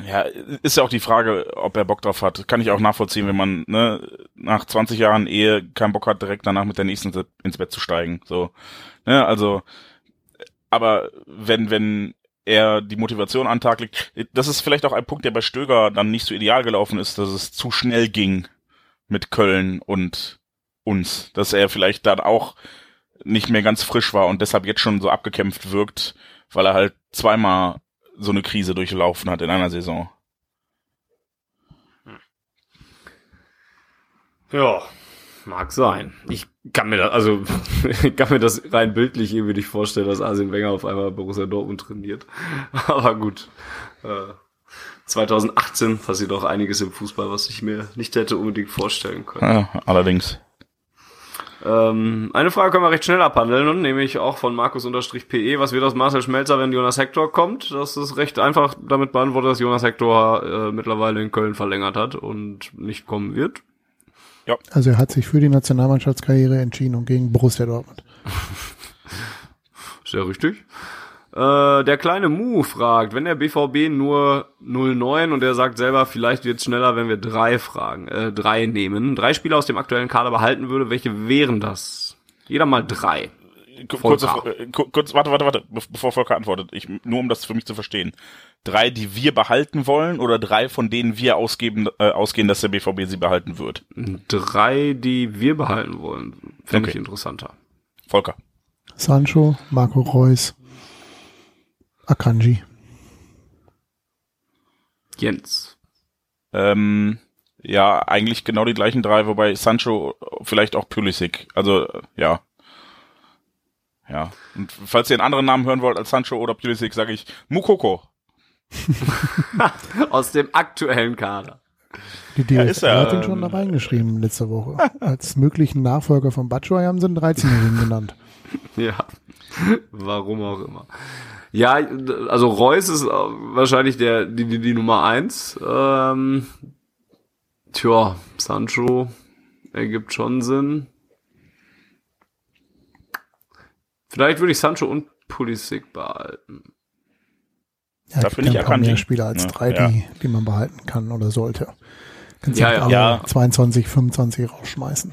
[0.06, 0.22] Ja,
[0.62, 2.46] ist ja auch die Frage, ob er Bock drauf hat.
[2.46, 4.00] Kann ich auch nachvollziehen, wenn man ne,
[4.34, 7.80] nach 20 Jahren Ehe keinen Bock hat, direkt danach mit der nächsten ins Bett zu
[7.80, 8.20] steigen.
[8.24, 8.50] So,
[9.06, 9.62] ne, also,
[10.70, 15.24] aber wenn wenn er die Motivation an Tag legt, das ist vielleicht auch ein Punkt,
[15.24, 18.48] der bei Stöger dann nicht so ideal gelaufen ist, dass es zu schnell ging
[19.08, 20.40] mit Köln und
[20.84, 22.56] uns, dass er vielleicht dann auch
[23.24, 26.14] nicht mehr ganz frisch war und deshalb jetzt schon so abgekämpft wirkt,
[26.50, 27.80] weil er halt zweimal
[28.18, 30.10] so eine Krise durchlaufen hat in einer Saison.
[34.50, 34.82] Ja,
[35.44, 36.14] mag sein.
[36.28, 37.42] Ich kann mir das, also,
[38.02, 41.46] ich kann mir das rein bildlich irgendwie nicht vorstellen, dass Arsene Wenger auf einmal Borussia
[41.46, 42.26] Dortmund trainiert.
[42.86, 43.48] Aber gut.
[44.02, 44.32] Äh,
[45.06, 49.50] 2018 passiert auch einiges im Fußball, was ich mir nicht hätte unbedingt vorstellen können.
[49.50, 50.38] Ja, allerdings.
[51.68, 55.58] Ähm, eine Frage können wir recht schnell abhandeln, nämlich auch von Markus-PE.
[55.58, 57.70] Was wird aus Marcel Schmelzer, wenn Jonas Hector kommt?
[57.70, 62.14] Das ist recht einfach damit beantwortet, dass Jonas Hector äh, mittlerweile in Köln verlängert hat
[62.14, 63.62] und nicht kommen wird.
[64.70, 68.02] Also er hat sich für die Nationalmannschaftskarriere entschieden und gegen Borussia Dortmund.
[70.06, 70.64] Sehr richtig.
[71.34, 76.44] Äh, der kleine Mu fragt, wenn der BVB nur 09 und er sagt selber, vielleicht
[76.44, 80.08] wird es schneller, wenn wir drei fragen, äh, drei nehmen, drei Spieler aus dem aktuellen
[80.08, 82.16] Kader behalten würde, welche wären das?
[82.48, 83.30] Jeder mal drei.
[84.00, 86.70] Kurze, äh, ku- kurz, warte, warte, warte, be- bevor Volker antwortet.
[86.72, 88.10] Ich, nur um das für mich zu verstehen.
[88.64, 92.68] Drei, die wir behalten wollen oder drei, von denen wir ausgeben, äh, ausgehen, dass der
[92.68, 93.84] BVB sie behalten wird?
[94.26, 96.32] Drei, die wir behalten wollen.
[96.64, 96.98] Fände ich Okay.
[96.98, 97.50] interessanter.
[98.08, 98.34] Volker.
[98.96, 100.56] Sancho, Marco Reus,
[102.08, 102.62] Akanji.
[105.18, 105.76] Jens.
[106.52, 107.18] Ähm,
[107.62, 111.48] ja, eigentlich genau die gleichen drei, wobei Sancho vielleicht auch Pulisic.
[111.54, 112.40] Also, äh, ja.
[114.08, 114.30] Ja.
[114.54, 118.02] Und falls ihr einen anderen Namen hören wollt als Sancho oder Pulisic, sage ich Mukoko.
[120.10, 121.60] Aus dem aktuellen Kader.
[122.36, 124.76] Die Ja, DFL ist er, hat ihn schon da reingeschrieben letzte Woche.
[125.00, 128.14] Als möglichen Nachfolger von Batshuayi haben sie einen 13-Jährigen genannt.
[128.76, 128.94] Ja.
[129.90, 130.86] Warum auch immer.
[131.52, 131.74] Ja,
[132.28, 135.58] also Reus ist äh, wahrscheinlich der, die, die, die Nummer eins.
[135.66, 136.46] Ähm,
[137.72, 139.08] tja, Sancho
[139.72, 140.86] ergibt schon Sinn.
[144.08, 146.62] Vielleicht würde ich Sancho und Pulisic behalten.
[148.08, 148.96] Ja, Da finde gibt ich paar mehr.
[148.96, 149.88] Spieler als Ja, drei, ja.
[149.88, 151.68] die, die man behalten kann oder sollte.
[152.40, 153.22] Kannst Ja, ja, Ja.
[153.26, 155.12] 22, 25 rausschmeißen.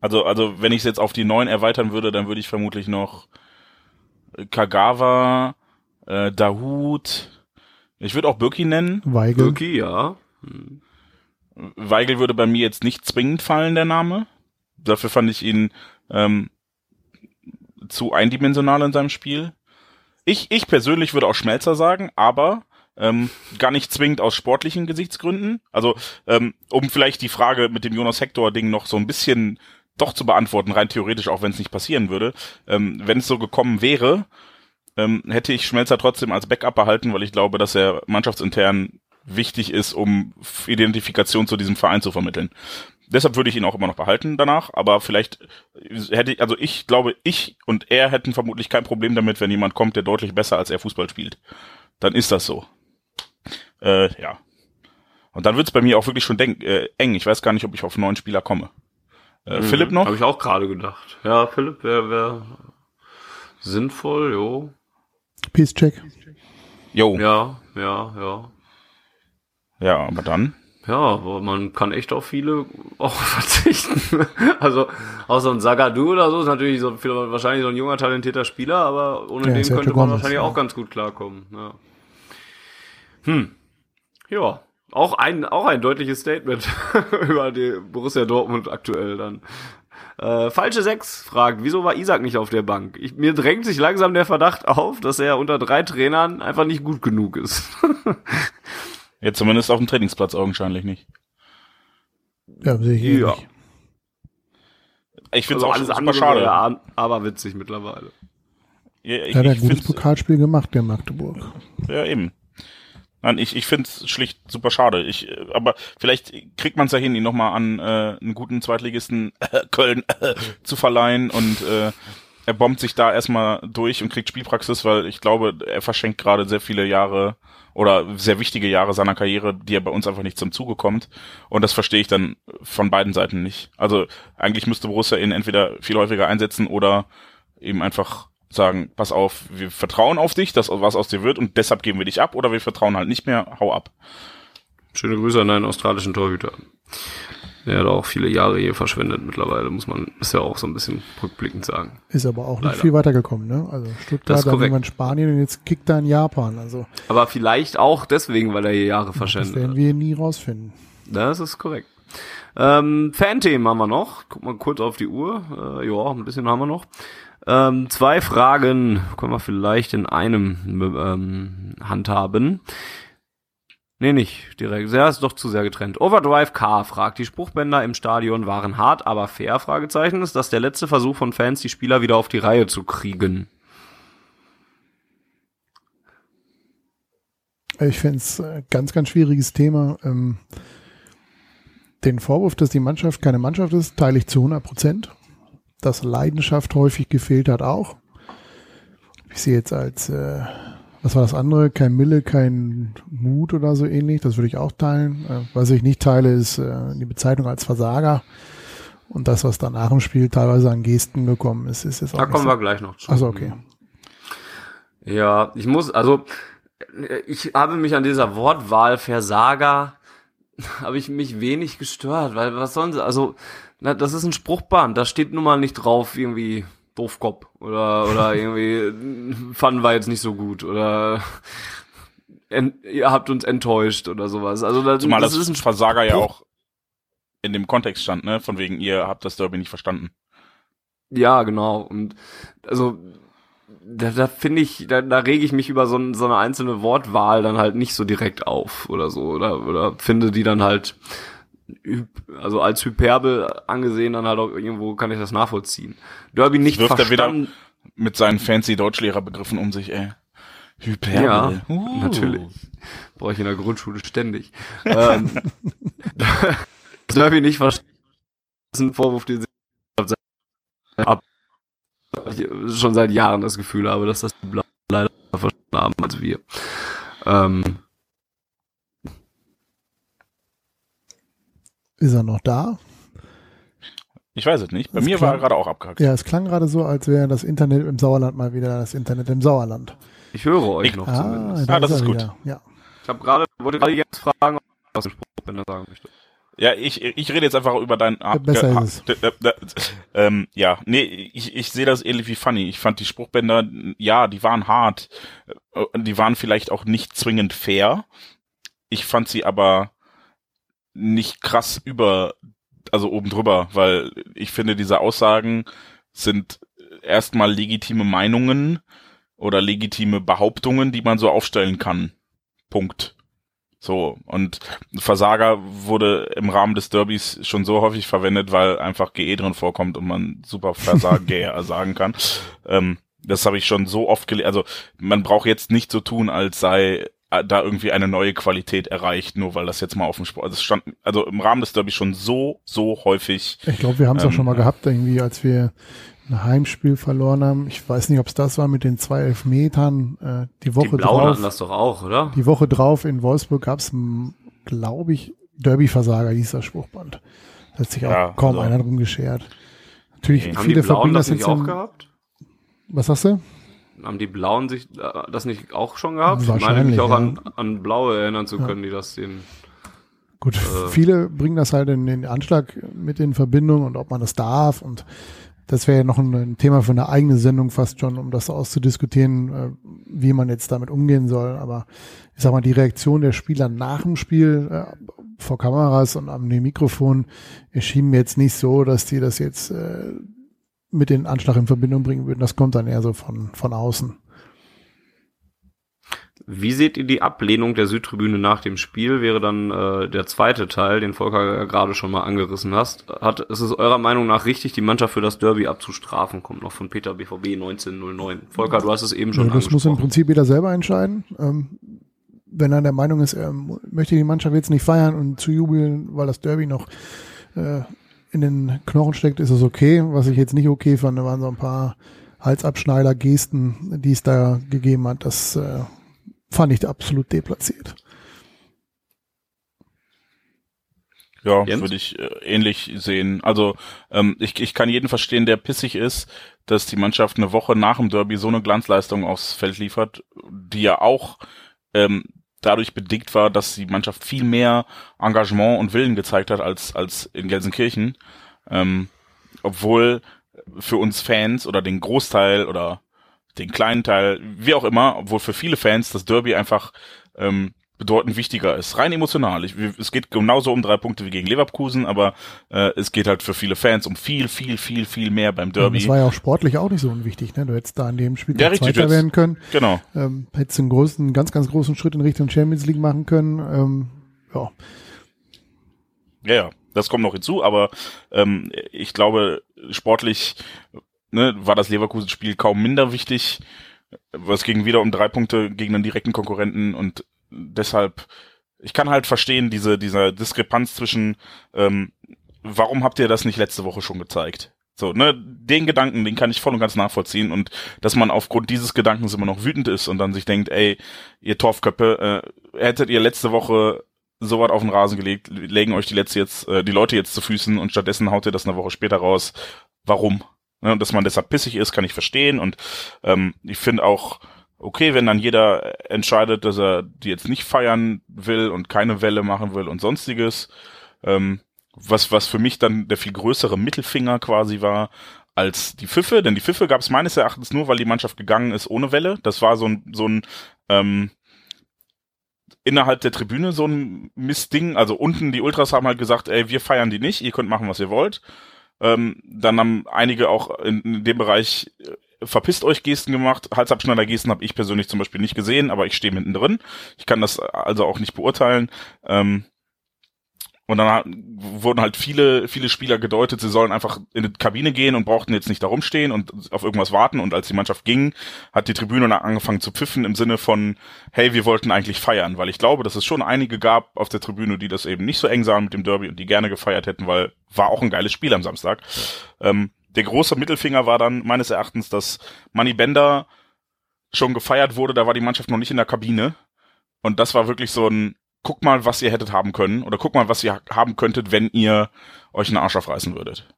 [0.00, 2.88] Also, also wenn ich es jetzt auf die neun erweitern würde, dann würde ich vermutlich
[2.88, 3.28] noch
[4.46, 5.54] Kagawa,
[6.06, 7.30] äh, Dahut,
[8.00, 9.02] ich würde auch Birki nennen.
[9.04, 9.44] Weigel.
[9.44, 10.16] Birki, ja.
[11.54, 14.26] Weigel würde bei mir jetzt nicht zwingend fallen, der Name.
[14.78, 15.70] Dafür fand ich ihn
[16.08, 16.48] ähm,
[17.88, 19.52] zu eindimensional in seinem Spiel.
[20.24, 22.64] Ich, ich persönlich würde auch Schmelzer sagen, aber
[22.96, 25.60] ähm, gar nicht zwingend aus sportlichen Gesichtsgründen.
[25.70, 25.94] Also,
[26.26, 29.58] ähm, um vielleicht die Frage mit dem Jonas Hector-Ding noch so ein bisschen
[30.00, 32.32] doch zu beantworten, rein theoretisch, auch wenn es nicht passieren würde.
[32.66, 34.26] Ähm, wenn es so gekommen wäre,
[34.96, 39.72] ähm, hätte ich Schmelzer trotzdem als Backup behalten, weil ich glaube, dass er mannschaftsintern wichtig
[39.72, 40.34] ist, um
[40.66, 42.50] Identifikation zu diesem Verein zu vermitteln.
[43.06, 45.40] Deshalb würde ich ihn auch immer noch behalten danach, aber vielleicht
[46.10, 49.74] hätte ich, also ich glaube, ich und er hätten vermutlich kein Problem damit, wenn jemand
[49.74, 51.38] kommt, der deutlich besser als er Fußball spielt.
[51.98, 52.64] Dann ist das so.
[53.82, 54.38] Äh, ja.
[55.32, 57.14] Und dann wird's bei mir auch wirklich schon denk, äh, eng.
[57.14, 58.70] Ich weiß gar nicht, ob ich auf neun Spieler komme.
[59.44, 60.06] Äh, Philipp noch?
[60.06, 61.18] Habe ich auch gerade gedacht.
[61.24, 62.42] Ja, Philipp wäre wär
[63.60, 64.70] sinnvoll, jo.
[65.52, 66.02] Peace-Check.
[66.92, 67.16] Jo.
[67.18, 67.60] Ja.
[67.74, 68.50] Ja, ja, ja.
[69.80, 70.54] ja, aber dann.
[70.86, 72.66] Ja, aber man kann echt auf viele
[72.98, 74.26] auch verzichten.
[74.60, 74.88] also,
[75.28, 78.76] außer ein Sagadu oder so ist natürlich so viel, wahrscheinlich so ein junger, talentierter Spieler,
[78.76, 80.42] aber ohne Ja, den könnte man Gomez, wahrscheinlich ja.
[80.42, 81.46] auch ganz gut klarkommen.
[81.52, 81.74] Ja.
[83.24, 83.54] Hm.
[84.30, 84.62] Ja.
[84.92, 86.66] Auch ein, auch ein deutliches Statement
[87.28, 89.40] über die Borussia Dortmund aktuell dann.
[90.18, 92.98] Äh, falsche Sechs fragt, wieso war Isaac nicht auf der Bank?
[93.00, 96.84] Ich, mir drängt sich langsam der Verdacht auf, dass er unter drei Trainern einfach nicht
[96.84, 97.68] gut genug ist.
[99.20, 101.06] Jetzt zumindest auf dem Trainingsplatz augenscheinlich nicht.
[102.62, 103.30] Ja, sehe ich eh Ja.
[103.30, 103.46] nicht.
[105.32, 106.40] Ich finde Also es auch super schade.
[106.40, 108.10] wäre a- aber witzig mittlerweile.
[109.02, 111.38] Ja, ich, Er hat ein ich gutes Pokalspiel gemacht, der Magdeburg.
[111.88, 112.32] Ja, eben.
[113.22, 115.02] Nein, ich, ich finde es schlicht super schade.
[115.02, 117.82] Ich, äh, aber vielleicht kriegt man es ja hin, ihn nochmal an äh,
[118.20, 121.92] einen guten Zweitligisten äh, Köln äh, zu verleihen und äh,
[122.46, 126.48] er bombt sich da erstmal durch und kriegt Spielpraxis, weil ich glaube, er verschenkt gerade
[126.48, 127.36] sehr viele Jahre
[127.74, 131.08] oder sehr wichtige Jahre seiner Karriere, die er bei uns einfach nicht zum Zuge kommt.
[131.48, 133.70] Und das verstehe ich dann von beiden Seiten nicht.
[133.76, 134.06] Also
[134.36, 137.06] eigentlich müsste Borussia ihn entweder viel häufiger einsetzen oder
[137.60, 141.56] eben einfach sagen, pass auf, wir vertrauen auf dich, dass was aus dir wird und
[141.56, 143.90] deshalb geben wir dich ab oder wir vertrauen halt nicht mehr, hau ab.
[144.92, 146.52] Schöne Grüße an deinen australischen Torhüter.
[147.66, 150.72] Der hat auch viele Jahre hier verschwendet mittlerweile, muss man, ist ja auch so ein
[150.74, 152.00] bisschen rückblickend sagen.
[152.08, 152.70] Ist aber auch Leider.
[152.72, 153.68] nicht viel weitergekommen, ne?
[153.70, 156.58] Also Das Stuttgart, ist dann irgendwann Spanien und jetzt kickt er in Japan.
[156.58, 159.76] Also Aber vielleicht auch deswegen, weil er hier Jahre das verschwendet werden hat.
[159.76, 160.72] wir nie rausfinden.
[161.06, 161.86] Das ist korrekt.
[162.56, 164.24] Ähm, Fanthemen haben wir noch.
[164.28, 165.42] Guck mal kurz auf die Uhr.
[165.80, 166.86] Äh, ja, ein bisschen haben wir noch.
[167.46, 170.58] Ähm, zwei Fragen können wir vielleicht in einem
[170.96, 172.60] ähm, handhaben.
[173.98, 174.92] Nee, nicht direkt.
[174.92, 176.00] Der ist doch zu sehr getrennt.
[176.00, 179.58] Overdrive K fragt, die Spruchbänder im Stadion waren hart, aber fair?
[179.58, 180.22] Fragezeichen.
[180.22, 183.46] Ist das der letzte Versuch von Fans, die Spieler wieder auf die Reihe zu kriegen?
[187.78, 189.98] Ich finde es ein ganz, ganz schwieriges Thema.
[190.02, 190.38] Ähm,
[192.04, 195.10] den Vorwurf, dass die Mannschaft keine Mannschaft ist, teile ich zu 100 Prozent.
[195.80, 197.96] Dass Leidenschaft häufig gefehlt hat auch.
[199.30, 200.40] Ich sehe jetzt als, äh,
[201.02, 201.70] was war das andere?
[201.70, 204.20] Kein Mille, kein Mut oder so ähnlich.
[204.20, 205.24] Das würde ich auch teilen.
[205.28, 208.22] Äh, was ich nicht teile, ist äh, die Bezeichnung als Versager.
[209.08, 212.26] Und das, was danach im Spiel teilweise an Gesten gekommen ist, ist jetzt auch Da
[212.26, 212.48] kommen so.
[212.48, 213.10] wir gleich noch zu.
[213.10, 213.52] Also okay.
[215.04, 216.24] Ja, ich muss, also
[217.26, 219.94] ich habe mich an dieser Wortwahl Versager,
[220.80, 223.34] habe ich mich wenig gestört, weil was sollen sie, also
[223.80, 226.64] na, das ist ein Spruchband, da steht nun mal nicht drauf irgendwie
[226.94, 231.22] Doofkopf oder oder irgendwie fanden wir jetzt nicht so gut oder
[232.82, 234.62] ihr habt uns enttäuscht oder sowas.
[234.62, 236.42] Also das, Zumal das das, ist ein Versager ja auch
[237.42, 238.40] in dem Kontext stand, ne?
[238.40, 240.10] Von wegen, ihr habt das Derby nicht verstanden.
[241.10, 241.80] Ja, genau.
[241.80, 242.14] Und
[242.66, 242.98] also
[243.82, 246.82] da, da finde ich, da, da rege ich mich über so, ein- so eine einzelne
[246.82, 249.22] Wortwahl dann halt nicht so direkt auf oder so.
[249.30, 250.96] Oder, oder finde die dann halt,
[252.40, 255.96] also als Hyperbel angesehen, dann halt auch irgendwo kann ich das nachvollziehen.
[256.32, 257.48] Derby nicht wirft er wieder- verstanden.
[257.96, 260.12] Mit seinen fancy Deutschlehrerbegriffen um sich, ey.
[260.78, 261.22] Hyperbel.
[261.24, 262.00] Ja, Uh.
[262.02, 262.42] natürlich.
[263.16, 264.52] Brauche ich in der Grundschule ständig.
[264.84, 265.30] ähm,
[267.14, 267.90] Derby nicht verstanden.
[268.72, 271.22] Das ist ein Vorwurf, den ich ab,
[272.68, 274.34] schon seit Jahren das Gefühl habe, dass das
[274.90, 276.38] leider verstanden haben als wir.
[277.26, 277.78] Ähm,
[282.00, 282.78] Ist er noch da?
[284.34, 284.92] Ich weiß es nicht.
[284.92, 286.00] Bei Das mir klang- war er gerade auch abgehackt.
[286.00, 289.28] Ja, es klang gerade so, als wäre das Internet im Sauerland mal wieder das Internet
[289.28, 289.96] im Sauerland.
[290.32, 291.68] ich höre euch Ich- noch Ah, zumindest.
[291.68, 292.14] da Ah, das er ist gut.
[292.14, 292.36] wieder.
[292.44, 292.60] Ja.
[293.02, 296.08] Ich habe gerade, wollte gerade jetzt fragen, ob ich was im Spruchbänder sagen möchte.
[296.56, 298.20] Ja, ich, ich rede jetzt einfach über dein.
[298.20, 299.52] Ah, besser ah, ist d- d- d-
[300.14, 302.68] Ähm, ja, nee, ich, ich sehe das ähnlich wie Funny.
[302.68, 303.64] Ich fand die Spruchbänder,
[303.98, 305.08] ja, die waren hart.
[305.74, 308.04] Äh, Die waren vielleicht auch nicht zwingend fair.
[308.90, 309.90] Ich fand sie aber
[311.00, 312.34] nicht krass über,
[312.92, 315.64] also oben drüber, weil ich finde, diese Aussagen
[316.12, 316.60] sind
[317.02, 318.80] erstmal legitime Meinungen
[319.36, 322.12] oder legitime Behauptungen, die man so aufstellen kann.
[322.68, 323.16] Punkt.
[323.82, 324.60] So, und
[324.94, 329.96] Versager wurde im Rahmen des Derbys schon so häufig verwendet, weil einfach GE drin vorkommt
[329.96, 332.14] und man super Versager sagen kann.
[332.66, 334.46] Ähm, das habe ich schon so oft gelesen.
[334.46, 334.64] Also
[334.98, 339.54] man braucht jetzt nicht so tun, als sei da irgendwie eine neue Qualität erreicht, nur
[339.54, 340.44] weil das jetzt mal auf dem Sport.
[340.46, 343.58] Also es stand also im Rahmen des Derbys schon so, so häufig.
[343.66, 345.72] Ich glaube, wir haben es auch Ähm, schon mal gehabt, irgendwie, als wir
[346.28, 347.66] ein Heimspiel verloren haben.
[347.68, 350.16] Ich weiß nicht, ob es das war mit den zwei Elfmetern.
[350.20, 351.42] Äh, die Die Woche Blauen hatten drauf.
[351.42, 352.32] das doch auch, oder?
[352.36, 353.92] Die Woche drauf in Wolfsburg gab es,
[354.64, 357.20] glaube ich, Derby-Versager hieß das Spruchband.
[357.74, 359.42] Da hat sich auch Ja, kaum also- einer drum geschert.
[360.16, 360.54] Natürlich, Nee.
[360.56, 362.08] Haben viele die Blauen verbinden das das nicht jetzt auch in, gehabt?
[362.88, 363.40] Was sagst du?
[364.04, 366.42] Haben die Blauen sich äh, das nicht auch schon gehabt?
[366.42, 367.16] Ich meine mich auch ja.
[367.16, 369.40] an, an Blaue erinnern zu können, die das den.
[370.40, 370.88] Gut, Äh.
[370.88, 374.80] viele bringen das halt in den Anschlag mit in Verbindung und ob man das darf
[374.80, 375.04] und
[375.70, 378.50] das wäre ja noch ein, ein Thema für eine eigene Sendung fast schon, um das
[378.50, 379.70] auszudiskutieren, äh,
[380.06, 381.56] wie man jetzt damit umgehen soll.
[381.56, 381.86] Aber
[382.34, 384.84] ich sag mal, die Reaktion der Spieler nach dem Spiel äh,
[385.38, 387.26] vor Kameras und am Mikrofon
[387.70, 390.14] erschien mir jetzt nicht so, dass die das jetzt äh,
[390.90, 392.40] mit den Anschlag in Verbindung bringen würden.
[392.40, 394.16] Das kommt dann eher so von, von außen.
[396.46, 399.20] Wie seht ihr die Ablehnung der Südtribüne nach dem Spiel?
[399.20, 403.06] Wäre dann äh, der zweite Teil, den Volker gerade schon mal angerissen hast.
[403.20, 406.42] Hat, ist es eurer Meinung nach richtig, die Mannschaft für das Derby abzustrafen?
[406.42, 408.42] Kommt noch von Peter BVB 1909.
[408.50, 409.96] Volker, du hast es eben schon Ja, das muss im.
[409.96, 411.24] Prinzip jeder selber entscheiden.
[411.38, 411.78] Ähm,
[412.50, 416.26] wenn er der Meinung ist, er möchte die Mannschaft jetzt nicht feiern und zujubeln, weil
[416.26, 416.88] das Derby noch
[417.54, 417.82] äh,
[418.30, 420.02] in den Knochen steckt, ist es okay.
[420.04, 421.96] Was ich jetzt nicht okay fand, waren so ein paar
[422.40, 425.80] Halsabschneider-Gesten, die es da gegeben hat, das äh,
[426.50, 427.94] fand ich absolut deplatziert.
[431.42, 433.42] Ja, würde ich äh, ähnlich sehen.
[433.42, 433.74] Also
[434.10, 436.30] ähm, ich, ich kann jeden verstehen, der pissig ist,
[436.66, 440.82] dass die Mannschaft eine Woche nach dem Derby so eine Glanzleistung aufs Feld liefert, die
[440.82, 441.38] ja auch
[441.94, 442.24] ähm,
[442.60, 444.86] dadurch bedingt war, dass die Mannschaft viel mehr
[445.18, 448.16] Engagement und Willen gezeigt hat als, als in Gelsenkirchen.
[448.70, 449.08] Ähm,
[449.62, 450.20] obwohl
[450.78, 453.00] für uns Fans oder den Großteil oder
[453.58, 456.92] den kleinen Teil, wie auch immer, obwohl für viele Fans das Derby einfach
[457.36, 458.96] ähm, bedeutend wichtiger ist.
[458.96, 459.62] Rein emotional.
[459.62, 462.32] Ich, es geht genauso um drei Punkte wie gegen Leverkusen, aber
[462.70, 465.98] äh, es geht halt für viele Fans um viel, viel, viel, viel mehr beim Derby.
[465.98, 467.54] das war ja auch sportlich auch nicht so unwichtig.
[467.56, 467.66] Ne?
[467.66, 469.58] Du hättest da an dem Spiel ja, Zweiter werden können.
[469.70, 470.00] Genau.
[470.16, 473.58] Ähm, hättest einen großen, einen ganz, ganz großen Schritt in Richtung Champions League machen können.
[473.58, 474.06] Ähm,
[474.54, 474.70] ja.
[476.42, 477.90] Ja, ja, das kommt noch hinzu, aber
[478.32, 480.54] ähm, ich glaube, sportlich
[481.32, 483.60] ne, war das Leverkusen-Spiel kaum minder wichtig.
[484.32, 488.26] Was ging wieder um drei Punkte gegen einen direkten Konkurrenten und deshalb,
[488.78, 491.36] ich kann halt verstehen, diese, diese Diskrepanz zwischen,
[491.74, 492.12] ähm,
[492.62, 494.72] warum habt ihr das nicht letzte Woche schon gezeigt?
[495.00, 497.70] So, ne, den Gedanken, den kann ich voll und ganz nachvollziehen und
[498.02, 500.98] dass man aufgrund dieses Gedankens immer noch wütend ist und dann sich denkt, ey,
[501.40, 502.42] ihr Torfköppe,
[502.74, 504.04] äh, hättet ihr letzte Woche
[504.40, 507.34] so was auf den Rasen gelegt, legen euch die letzte jetzt, äh, die Leute jetzt
[507.34, 509.52] zu Füßen und stattdessen haut ihr das eine Woche später raus.
[510.04, 510.42] Warum?
[510.82, 512.76] Ne, und dass man deshalb pissig ist, kann ich verstehen und
[513.22, 514.40] ähm, ich finde auch,
[514.80, 519.42] okay, wenn dann jeder entscheidet, dass er die jetzt nicht feiern will und keine Welle
[519.42, 520.68] machen will und sonstiges,
[521.22, 521.60] ähm,
[521.94, 525.10] was, was für mich dann der viel größere Mittelfinger quasi war,
[525.54, 528.72] als die Pfiffe, denn die Pfiffe gab es meines Erachtens nur, weil die Mannschaft gegangen
[528.72, 529.38] ist ohne Welle.
[529.42, 530.42] Das war so ein, so ein
[530.88, 531.30] ähm,
[532.84, 534.96] innerhalb der Tribüne so ein Mistding.
[534.96, 537.88] Also unten die Ultras haben halt gesagt, ey, wir feiern die nicht, ihr könnt machen,
[537.88, 538.40] was ihr wollt.
[539.00, 541.90] Ähm, dann haben einige auch in, in dem Bereich
[542.42, 543.68] verpisst euch Gesten gemacht.
[543.74, 546.78] Halsabschneider Gesten habe ich persönlich zum Beispiel nicht gesehen, aber ich stehe mittendrin.
[547.18, 548.90] Ich kann das also auch nicht beurteilen.
[549.26, 549.64] Ähm,
[550.90, 555.14] und dann wurden halt viele, viele Spieler gedeutet, sie sollen einfach in die Kabine gehen
[555.14, 557.38] und brauchten jetzt nicht da rumstehen und auf irgendwas warten.
[557.38, 558.34] Und als die Mannschaft ging,
[558.72, 560.96] hat die Tribüne dann angefangen zu pfiffen im Sinne von,
[561.30, 562.58] hey, wir wollten eigentlich feiern.
[562.58, 565.38] Weil ich glaube, dass es schon einige gab auf der Tribüne, die das eben nicht
[565.38, 568.10] so eng sahen mit dem Derby und die gerne gefeiert hätten, weil war auch ein
[568.10, 569.00] geiles Spiel am Samstag.
[569.60, 572.38] Ähm, der große Mittelfinger war dann meines Erachtens, dass
[572.72, 573.46] Money Bender
[574.32, 576.54] schon gefeiert wurde, da war die Mannschaft noch nicht in der Kabine.
[577.22, 580.34] Und das war wirklich so ein, guck mal, was ihr hättet haben können, oder guck
[580.34, 582.10] mal, was ihr haben könntet, wenn ihr
[582.52, 583.68] euch einen Arsch aufreißen würdet.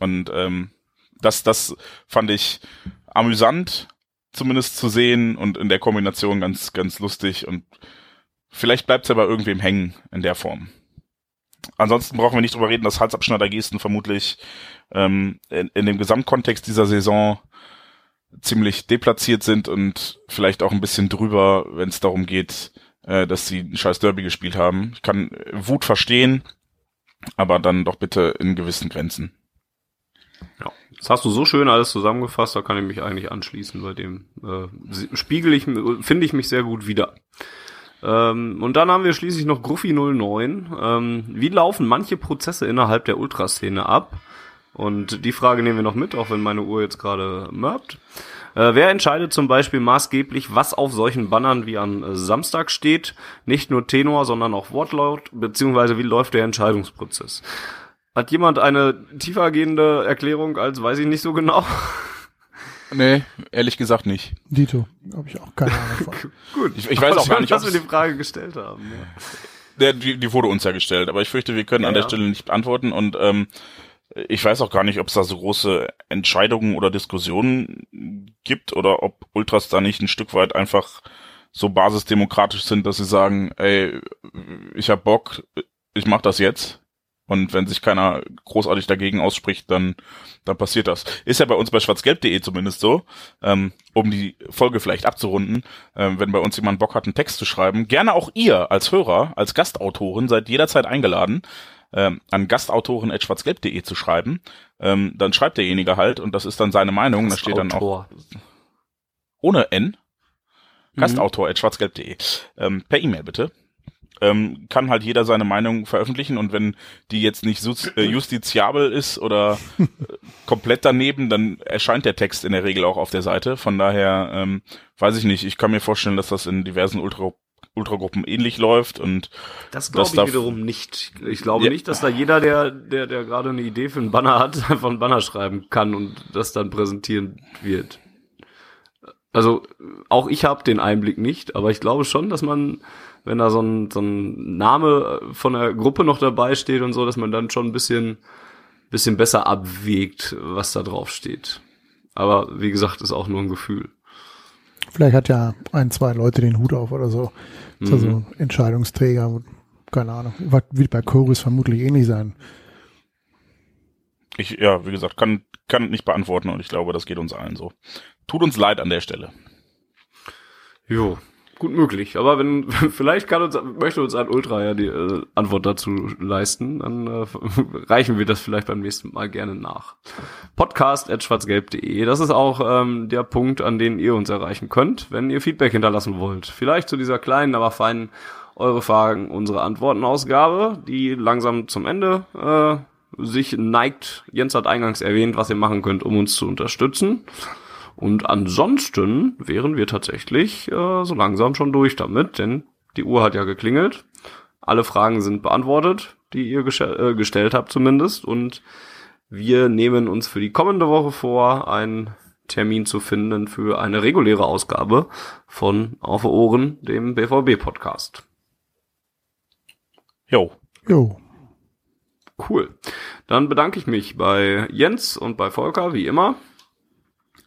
[0.00, 0.70] Und ähm,
[1.20, 2.60] das, das fand ich
[3.06, 3.88] amüsant,
[4.32, 7.64] zumindest zu sehen und in der Kombination ganz, ganz lustig und
[8.50, 10.68] vielleicht bleibt es ja bei irgendwem hängen in der Form.
[11.78, 14.38] Ansonsten brauchen wir nicht drüber reden, dass Halsabschneider-Gesten vermutlich
[14.92, 17.38] ähm, in, in dem Gesamtkontext dieser Saison
[18.40, 23.46] ziemlich deplatziert sind und vielleicht auch ein bisschen drüber, wenn es darum geht, äh, dass
[23.46, 24.92] sie ein scheiß Derby gespielt haben.
[24.94, 26.42] Ich kann Wut verstehen,
[27.36, 29.34] aber dann doch bitte in gewissen Grenzen.
[30.60, 33.82] Ja, das hast du so schön alles zusammengefasst, da kann ich mich eigentlich anschließen.
[33.82, 37.14] Bei dem äh, spiegel ich, finde ich mich sehr gut wieder.
[38.02, 40.76] Ähm, und dann haben wir schließlich noch Gruffy 09.
[40.78, 44.12] Ähm, wie laufen manche Prozesse innerhalb der Ultraszene ab?
[44.74, 47.98] Und die Frage nehmen wir noch mit, auch wenn meine Uhr jetzt gerade mörbt.
[48.54, 53.14] Äh, wer entscheidet zum Beispiel maßgeblich, was auf solchen Bannern wie am äh, Samstag steht?
[53.46, 57.42] Nicht nur Tenor, sondern auch Wortlaut, beziehungsweise wie läuft der Entscheidungsprozess?
[58.14, 61.66] Hat jemand eine tiefergehende Erklärung als weiß ich nicht so genau?
[62.92, 64.34] Nee, ehrlich gesagt nicht.
[64.50, 66.14] Dito, habe ich auch keine Ahnung von.
[66.54, 68.82] Gut, ich, ich weiß auch gar nicht, dass wir die Frage gestellt haben.
[68.82, 69.22] Ja.
[69.80, 72.04] Der, die, die wurde uns ja gestellt, aber ich fürchte, wir können ja, an der
[72.04, 72.08] ja.
[72.08, 73.48] Stelle nicht beantworten und ähm,
[74.28, 77.86] ich weiß auch gar nicht, ob es da so große Entscheidungen oder Diskussionen
[78.44, 81.02] gibt oder ob Ultras da nicht ein Stück weit einfach
[81.50, 84.00] so basisdemokratisch sind, dass sie sagen, ey,
[84.74, 85.44] ich hab Bock,
[85.94, 86.80] ich mach das jetzt.
[87.26, 89.94] Und wenn sich keiner großartig dagegen ausspricht, dann,
[90.44, 91.04] dann passiert das.
[91.24, 93.02] Ist ja bei uns bei schwarzgelb.de zumindest so,
[93.42, 95.64] ähm, um die Folge vielleicht abzurunden,
[95.96, 97.88] ähm, wenn bei uns jemand Bock hat, einen Text zu schreiben.
[97.88, 101.40] Gerne auch ihr als Hörer, als Gastautorin seid jederzeit eingeladen
[101.94, 104.40] ähm, an gastautoren.schwarzgelb.de zu schreiben,
[104.80, 107.28] ähm, dann schreibt derjenige halt und das ist dann seine Meinung.
[107.28, 108.06] Da steht dann auch
[109.40, 109.96] ohne N.
[110.94, 111.00] Mhm.
[111.00, 112.16] Gastautor.schwarzgelb.de.
[112.58, 113.52] Ähm, per E-Mail bitte.
[114.20, 116.76] Ähm, kann halt jeder seine Meinung veröffentlichen und wenn
[117.10, 117.64] die jetzt nicht
[117.96, 119.86] äh, justiziabel ist oder äh,
[120.46, 123.56] komplett daneben, dann erscheint der Text in der Regel auch auf der Seite.
[123.56, 124.62] Von daher ähm,
[124.98, 125.44] weiß ich nicht.
[125.44, 127.32] Ich kann mir vorstellen, dass das in diversen Ultra
[127.74, 129.30] Ultragruppen ähnlich läuft und
[129.72, 131.12] das glaube ich wiederum nicht.
[131.26, 131.70] Ich glaube ja.
[131.70, 134.88] nicht, dass da jeder, der, der, der gerade eine Idee für einen Banner hat, einfach
[134.88, 137.98] einen Banner schreiben kann und das dann präsentieren wird.
[139.32, 139.64] Also
[140.08, 142.80] auch ich habe den Einblick nicht, aber ich glaube schon, dass man,
[143.24, 147.04] wenn da so ein, so ein Name von der Gruppe noch dabei steht und so,
[147.04, 148.18] dass man dann schon ein bisschen,
[148.90, 151.60] bisschen besser abwägt, was da drauf steht.
[152.14, 153.90] Aber wie gesagt, ist auch nur ein Gefühl.
[154.94, 157.32] Vielleicht hat ja ein, zwei Leute den Hut auf oder so.
[157.80, 157.92] Mhm.
[157.92, 159.42] Also Entscheidungsträger,
[159.90, 160.34] keine Ahnung.
[160.38, 162.36] Wird bei Chorus vermutlich ähnlich sein.
[164.36, 167.56] Ich, ja, wie gesagt, kann, kann nicht beantworten und ich glaube, das geht uns allen
[167.56, 167.72] so.
[168.28, 169.32] Tut uns leid an der Stelle.
[170.86, 171.18] Jo,
[171.58, 172.16] gut möglich.
[172.16, 176.80] Aber wenn, vielleicht kann uns, möchte uns ein Ultra ja die äh, Antwort dazu leisten,
[176.80, 177.26] dann äh,
[177.86, 179.94] reichen wir das vielleicht beim nächsten Mal gerne nach.
[180.56, 182.04] Podcast at schwarzgelb.de.
[182.04, 185.72] Das ist auch ähm, der Punkt, an den ihr uns erreichen könnt, wenn ihr Feedback
[185.72, 186.46] hinterlassen wollt.
[186.46, 188.10] Vielleicht zu dieser kleinen, aber feinen
[188.56, 194.24] eure Fragen, unsere Antwortenausgabe, die langsam zum Ende äh, sich neigt.
[194.32, 197.24] Jens hat eingangs erwähnt, was ihr machen könnt, um uns zu unterstützen.
[197.96, 202.64] Und ansonsten wären wir tatsächlich äh, so langsam schon durch damit, denn
[202.96, 204.04] die Uhr hat ja geklingelt.
[204.60, 208.24] Alle Fragen sind beantwortet, die ihr äh, gestellt habt zumindest.
[208.24, 208.62] Und
[209.28, 212.10] wir nehmen uns für die kommende Woche vor, einen
[212.48, 215.08] Termin zu finden für eine reguläre Ausgabe
[215.46, 218.26] von Auf Ohren, dem BVB-Podcast.
[220.28, 220.52] Jo.
[220.88, 221.18] Jo.
[222.48, 222.74] Cool.
[223.26, 226.34] Dann bedanke ich mich bei Jens und bei Volker, wie immer.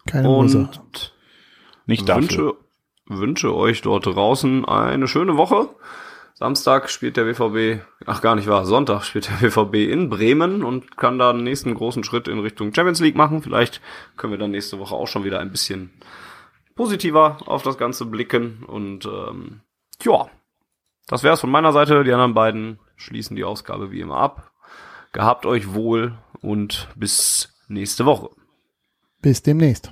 [0.07, 0.79] Keine und Ursache.
[1.85, 2.21] nicht dafür.
[2.21, 2.53] Wünsche,
[3.07, 5.69] wünsche euch dort draußen eine schöne Woche.
[6.33, 10.95] Samstag spielt der BVB, ach gar nicht wahr, Sonntag spielt der BVB in Bremen und
[10.95, 13.41] kann da den nächsten großen Schritt in Richtung Champions League machen.
[13.41, 13.81] Vielleicht
[14.17, 15.91] können wir dann nächste Woche auch schon wieder ein bisschen
[16.75, 18.63] positiver auf das Ganze blicken.
[18.65, 19.61] Und ähm,
[20.03, 20.29] ja,
[21.07, 22.03] das wäre es von meiner Seite.
[22.03, 24.51] Die anderen beiden schließen die Ausgabe wie immer ab.
[25.13, 28.29] Gehabt euch wohl und bis nächste Woche.
[29.21, 29.91] Bis demnächst.